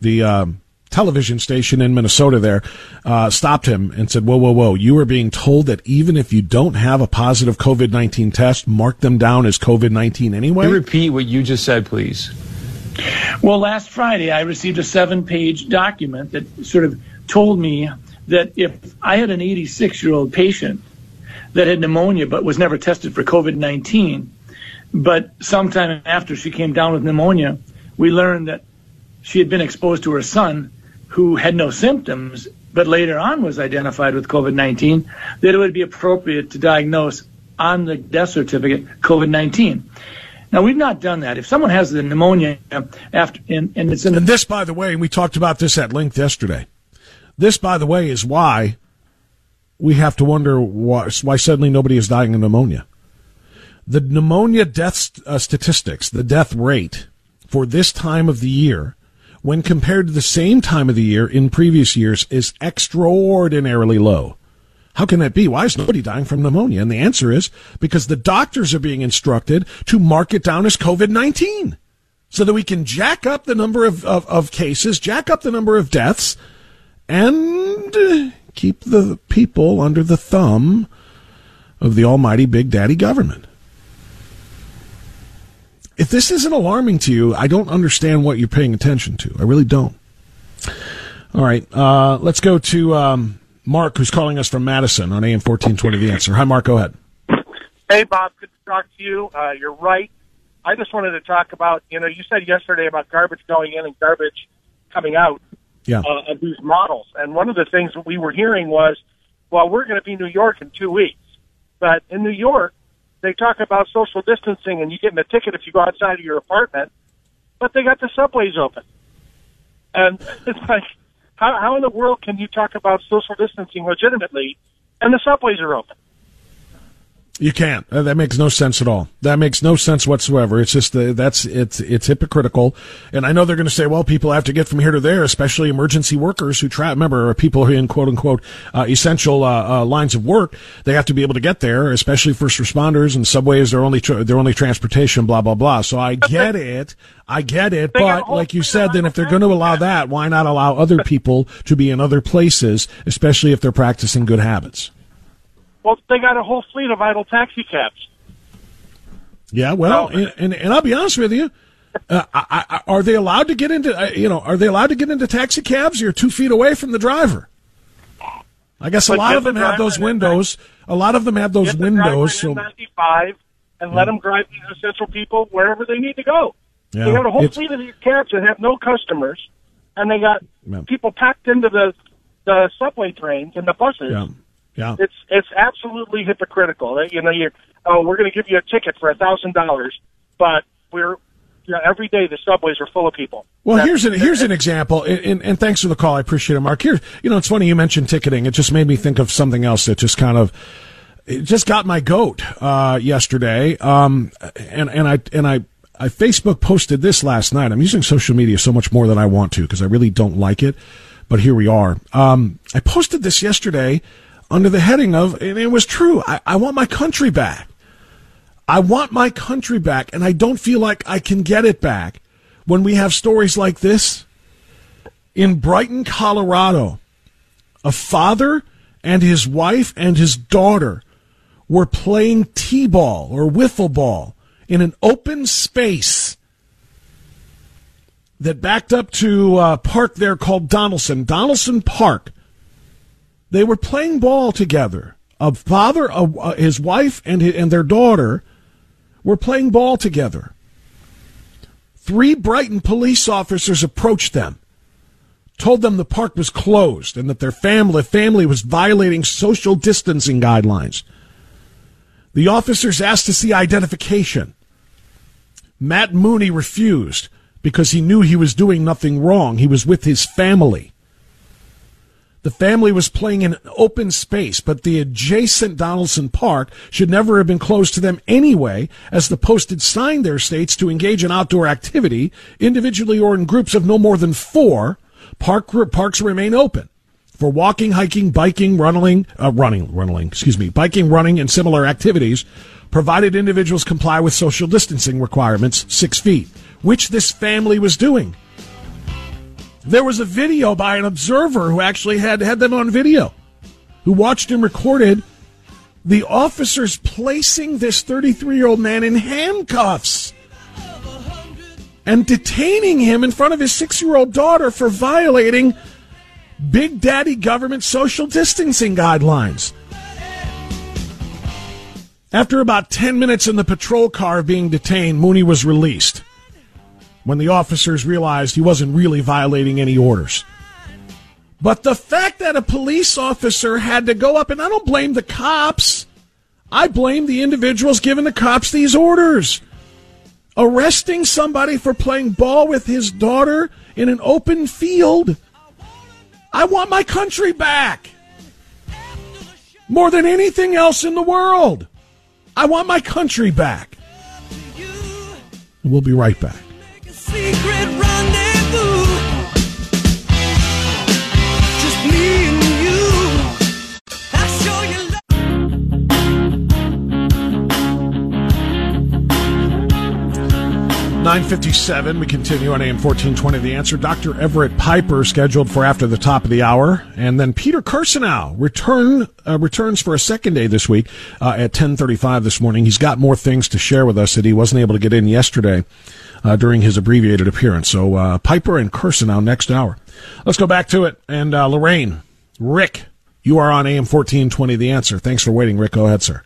[0.00, 0.60] the um,
[0.96, 2.62] television station in Minnesota there
[3.04, 4.74] uh, stopped him and said, "Whoa, whoa, whoa!
[4.74, 8.66] You are being told that even if you don't have a positive COVID nineteen test,
[8.66, 12.30] mark them down as COVID nineteen anyway." Can you repeat what you just said, please.
[13.42, 17.90] Well, last Friday I received a seven-page document that sort of told me
[18.28, 20.80] that if I had an 86-year-old patient
[21.52, 24.32] that had pneumonia but was never tested for COVID 19,
[24.94, 27.58] but sometime after she came down with pneumonia,
[27.98, 28.64] we learned that
[29.20, 30.72] she had been exposed to her son
[31.08, 35.72] who had no symptoms, but later on was identified with COVID 19, that it would
[35.72, 37.22] be appropriate to diagnose
[37.58, 39.90] on the death certificate COVID 19.
[40.52, 41.38] Now we've not done that.
[41.38, 42.58] If someone has the pneumonia
[43.12, 45.92] after, and, and it's in and this, by the way, we talked about this at
[45.92, 46.66] length yesterday.
[47.38, 48.76] This, by the way, is why
[49.78, 52.86] we have to wonder why, why suddenly nobody is dying of pneumonia
[53.86, 57.06] the pneumonia death uh, statistics, the death rate
[57.46, 58.95] for this time of the year,
[59.46, 64.36] when compared to the same time of the year in previous years, is extraordinarily low.
[64.94, 65.46] How can that be?
[65.46, 66.82] Why is nobody dying from pneumonia?
[66.82, 70.76] And the answer is because the doctors are being instructed to mark it down as
[70.76, 71.78] COVID 19
[72.28, 75.52] so that we can jack up the number of, of, of, cases, jack up the
[75.52, 76.36] number of deaths,
[77.08, 77.96] and
[78.56, 80.88] keep the people under the thumb
[81.80, 83.46] of the almighty Big Daddy government
[85.96, 89.34] if this isn't alarming to you, I don't understand what you're paying attention to.
[89.38, 89.96] I really don't.
[91.34, 95.40] All right, uh, let's go to um, Mark, who's calling us from Madison on AM
[95.40, 96.34] 1420 The Answer.
[96.34, 96.94] Hi, Mark, go ahead.
[97.88, 99.30] Hey, Bob, good to talk to you.
[99.34, 100.10] Uh, you're right.
[100.64, 103.84] I just wanted to talk about, you know, you said yesterday about garbage going in
[103.84, 104.48] and garbage
[104.92, 105.40] coming out
[105.84, 106.00] yeah.
[106.00, 107.06] uh, of these models.
[107.14, 108.96] And one of the things that we were hearing was,
[109.50, 111.20] well, we're going to be New York in two weeks.
[111.78, 112.74] But in New York,
[113.26, 116.24] they talk about social distancing and you getting a ticket if you go outside of
[116.24, 116.92] your apartment,
[117.58, 118.84] but they got the subways open.
[119.94, 120.84] And it's like,
[121.34, 124.56] how, how in the world can you talk about social distancing legitimately
[125.00, 125.96] and the subways are open?
[127.38, 127.86] You can't.
[127.90, 129.08] Uh, that makes no sense at all.
[129.20, 130.58] That makes no sense whatsoever.
[130.58, 132.74] It's just uh, that's it's it's hypocritical.
[133.12, 135.00] And I know they're going to say, well, people have to get from here to
[135.00, 136.88] there, especially emergency workers who try.
[136.88, 140.56] Remember, or people who are in quote unquote uh, essential uh, uh, lines of work.
[140.84, 143.70] They have to be able to get there, especially first responders and subways.
[143.70, 145.26] They're only tra- they're only transportation.
[145.26, 145.82] Blah blah blah.
[145.82, 146.96] So I get it.
[147.28, 147.92] I get it.
[147.92, 151.02] But like you said, then if they're going to allow that, why not allow other
[151.04, 154.90] people to be in other places, especially if they're practicing good habits?
[155.86, 158.08] Well, they got a whole fleet of idle taxi cabs.
[159.52, 161.48] Yeah, well, and, and, and I'll be honest with you.
[162.10, 164.88] Uh, I, I, are they allowed to get into uh, you know are they allowed
[164.88, 166.00] to get into taxi cabs?
[166.00, 167.48] You're two feet away from the driver.
[168.80, 170.58] I guess but a lot of them the have those windows.
[170.88, 172.36] A lot of them have those windows.
[172.36, 173.36] So 95
[173.80, 173.96] and yeah.
[173.96, 176.56] let them drive these essential people wherever they need to go.
[176.90, 179.40] Yeah, they got a whole it's, fleet of these cabs that have no customers,
[179.96, 180.82] and they got yeah.
[180.84, 181.94] people packed into the
[182.44, 184.10] the subway trains and the buses.
[184.76, 184.96] Yeah.
[184.98, 187.04] It's it's absolutely hypocritical.
[187.10, 187.50] You know, you
[187.84, 189.98] oh, we're going to give you a ticket for a thousand dollars,
[190.38, 191.16] but we're
[191.66, 193.46] you know, every day the subways are full of people.
[193.64, 196.14] Well, That's, here's an here's an example, and, and, and, thanks for the call.
[196.14, 196.82] I appreciate it, Mark.
[196.82, 198.46] Here, you know, it's funny you mentioned ticketing.
[198.46, 200.52] It just made me think of something else that just kind of
[201.26, 203.76] it just got my goat uh, yesterday.
[203.78, 205.64] Um, and and I and I.
[205.98, 207.72] I Facebook posted this last night.
[207.72, 210.36] I'm using social media so much more than I want to because I really don't
[210.36, 210.76] like it,
[211.26, 211.96] but here we are.
[212.12, 214.02] Um, I posted this yesterday
[214.50, 217.68] under the heading of, and it was true, I, I want my country back.
[218.68, 222.20] I want my country back, and I don't feel like I can get it back
[222.64, 224.24] when we have stories like this.
[225.34, 226.98] In Brighton, Colorado,
[227.84, 228.62] A father
[229.04, 231.02] and his wife and his daughter
[231.68, 234.34] were playing t-ball or wiffle ball
[234.68, 236.36] in an open space
[238.40, 242.32] that backed up to a park there called Donaldson, Donaldson Park.
[243.56, 245.16] They were playing ball together.
[245.40, 248.44] A father, a, his wife, and his, and their daughter
[249.24, 250.52] were playing ball together.
[251.96, 254.58] Three Brighton police officers approached them,
[255.56, 260.38] told them the park was closed and that their family family was violating social distancing
[260.38, 261.02] guidelines.
[262.34, 264.52] The officers asked to see identification.
[265.80, 267.28] Matt Mooney refused
[267.62, 269.56] because he knew he was doing nothing wrong.
[269.56, 270.92] He was with his family.
[272.46, 277.38] The family was playing in an open space, but the adjacent Donaldson Park should never
[277.38, 281.32] have been closed to them anyway, as the posted sign there states to engage in
[281.32, 282.30] outdoor activity,
[282.60, 284.96] individually or in groups of no more than four.
[285.40, 286.88] Park, parks remain open
[287.36, 292.44] for walking, hiking, biking, running, uh, running, running, excuse me, biking, running, and similar activities,
[292.92, 296.46] provided individuals comply with social distancing requirements, six feet,
[296.82, 298.36] which this family was doing.
[299.86, 303.32] There was a video by an observer who actually had had them on video,
[304.04, 305.22] who watched and recorded
[306.04, 310.32] the officers placing this 33 year old man in handcuffs
[312.04, 315.72] and detaining him in front of his six year old daughter for violating
[316.70, 319.72] Big Daddy government social distancing guidelines.
[322.32, 326.24] After about 10 minutes in the patrol car being detained, Mooney was released
[327.26, 330.44] when the officers realized he wasn't really violating any orders.
[331.60, 335.12] But the fact that a police officer had to go up, and I don't blame
[335.12, 336.06] the cops,
[336.70, 339.60] I blame the individuals giving the cops these orders.
[340.56, 345.36] Arresting somebody for playing ball with his daughter in an open field.
[346.52, 348.08] I want my country back.
[349.88, 351.88] More than anything else in the world.
[352.56, 353.98] I want my country back.
[355.82, 356.65] We'll be right back
[357.26, 359.04] secret rendezvous.
[361.82, 363.02] Just me and you.
[364.32, 365.22] I'll show you love.
[371.24, 373.96] 957, we continue on AM 1420 The Answer.
[373.96, 374.40] Dr.
[374.40, 377.04] Everett Piper scheduled for after the top of the hour.
[377.16, 381.08] And then Peter Kirsanow return, uh, returns for a second day this week
[381.40, 382.84] uh, at 1035 this morning.
[382.84, 385.26] He's got more things to share with us that he wasn't able to get in
[385.26, 385.84] yesterday
[386.46, 387.88] uh, during his abbreviated appearance.
[387.88, 389.98] So uh, Piper and Kirsanow next hour.
[390.44, 391.20] Let's go back to it.
[391.28, 392.22] And uh, Lorain,
[392.60, 393.06] Rick,
[393.42, 395.18] you are on AM 1420 The Answer.
[395.18, 395.92] Thanks for waiting, Rick.
[395.92, 396.42] Go ahead, sir.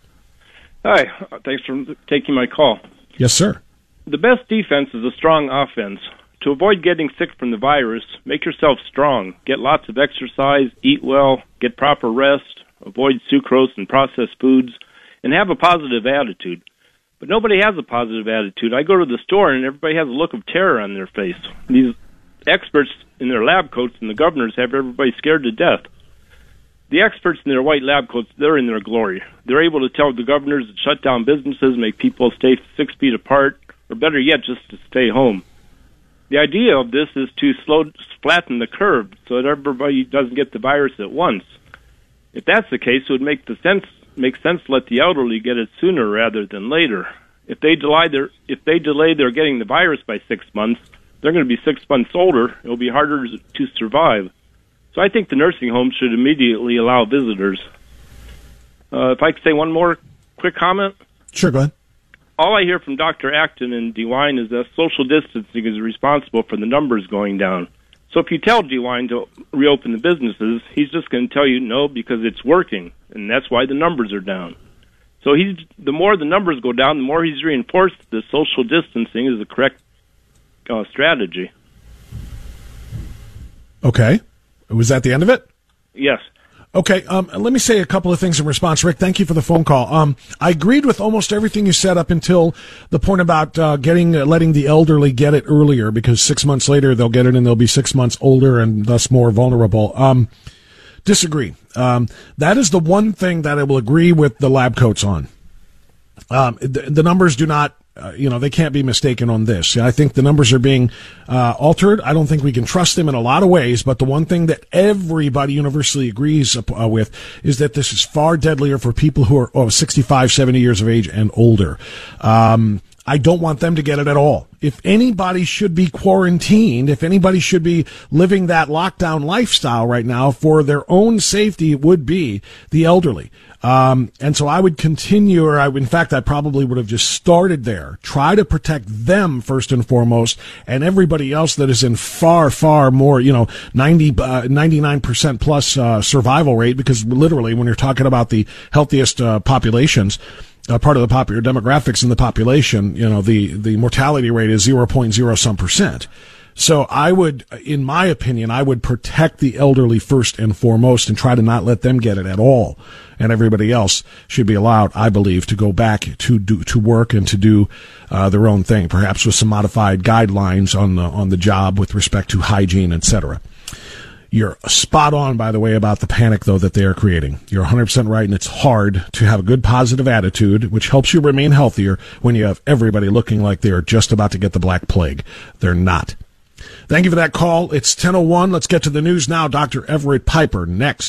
[0.85, 1.05] Hi.
[1.45, 2.79] Thanks for taking my call.
[3.19, 3.61] Yes, sir.
[4.07, 6.01] The best defense is a strong offense.
[6.43, 9.35] To avoid getting sick from the virus, make yourself strong.
[9.45, 14.73] Get lots of exercise, eat well, get proper rest, avoid sucrose and processed foods,
[15.23, 16.63] and have a positive attitude.
[17.21, 18.73] But nobody has a positive attitude.
[18.73, 21.37] I go to the store and everybody has a look of terror on their face.
[21.69, 21.95] These
[22.47, 22.91] experts
[23.21, 25.85] in their lab coats and the governors have everybody scared to death.
[26.89, 29.23] The experts in their white lab coats, they're in their glory.
[29.45, 33.15] They're able to tell the governors to shut down businesses, make people stay six feet
[33.15, 33.61] apart,
[33.91, 35.45] or better yet, just to stay home.
[36.31, 37.85] The idea of this is to slow,
[38.23, 41.45] flatten the curve so that everybody doesn't get the virus at once.
[42.33, 43.85] If that's the case, it would make the sense
[44.17, 47.09] makes sense to let the elderly get it sooner rather than later.
[47.47, 50.81] If they delay their if they delay their getting the virus by six months,
[51.21, 52.57] they're going to be six months older.
[52.63, 54.31] It'll be harder to survive.
[54.95, 57.61] So I think the nursing home should immediately allow visitors.
[58.93, 59.99] Uh, if I could say one more
[60.37, 60.97] quick comment.
[61.33, 61.73] Sure, go ahead.
[62.39, 63.33] All I hear from Dr.
[63.33, 67.69] Acton and DeWine is that social distancing is responsible for the numbers going down.
[68.13, 71.61] So if you tell DeWine to reopen the businesses, he's just going to tell you
[71.61, 74.57] no because it's working, and that's why the numbers are down.
[75.23, 79.27] So he's the more the numbers go down, the more he's reinforced that social distancing
[79.27, 79.81] is the correct
[80.69, 81.51] uh, strategy.
[83.85, 84.21] Okay,
[84.69, 85.49] was that the end of it?
[85.95, 86.21] Yes.
[86.73, 88.99] Okay, um, let me say a couple of things in response, Rick.
[88.99, 89.93] Thank you for the phone call.
[89.93, 92.55] Um, I agreed with almost everything you said up until
[92.91, 96.69] the point about uh, getting uh, letting the elderly get it earlier, because six months
[96.69, 99.93] later they'll get it and they'll be six months older and thus more vulnerable.
[99.97, 100.29] Um,
[101.05, 101.57] disagree.
[101.75, 102.07] Um,
[102.39, 105.27] that is the one thing that I will agree with the lab coats on.
[106.31, 109.77] Um, the, the numbers do not uh, you know, they can't be mistaken on this.
[109.77, 110.91] I think the numbers are being
[111.29, 112.01] uh, altered.
[112.01, 114.27] I don't think we can trust them in a lot of ways, but the one
[114.27, 117.11] thing that everybody universally agrees uh, with
[117.43, 120.89] is that this is far deadlier for people who are oh, 65, 70 years of
[120.89, 121.79] age and older.
[122.21, 124.47] Um, I don't want them to get it at all.
[124.61, 130.31] If anybody should be quarantined, if anybody should be living that lockdown lifestyle right now
[130.31, 133.33] for their own safety, it would be the elderly.
[133.63, 137.11] Um, and so I would continue, or I, in fact, I probably would have just
[137.11, 137.99] started there.
[138.03, 142.91] Try to protect them first and foremost, and everybody else that is in far, far
[142.91, 148.07] more, you know, 90, uh, 99% plus uh, survival rate, because literally when you're talking
[148.07, 150.19] about the healthiest uh, populations,
[150.71, 154.51] uh, part of the popular demographics in the population, you know, the, the mortality rate
[154.51, 156.07] is 0.0 some percent.
[156.61, 161.17] So I would, in my opinion, I would protect the elderly first and foremost and
[161.17, 162.79] try to not let them get it at all.
[163.19, 167.15] And everybody else should be allowed, I believe, to go back to do, to work
[167.15, 167.67] and to do
[168.11, 171.95] uh, their own thing, perhaps with some modified guidelines on the on the job with
[171.95, 173.41] respect to hygiene, etc.
[174.31, 177.41] You're spot on, by the way, about the panic, though, that they are creating.
[177.49, 181.23] You're 100% right, and it's hard to have a good positive attitude, which helps you
[181.23, 184.89] remain healthier when you have everybody looking like they're just about to get the Black
[184.89, 185.25] Plague.
[185.61, 186.17] They're not.
[186.91, 187.73] Thank you for that call.
[187.73, 188.51] It's 1001.
[188.51, 189.47] Let's get to the news now.
[189.47, 189.89] Dr.
[189.89, 191.09] Everett Piper next.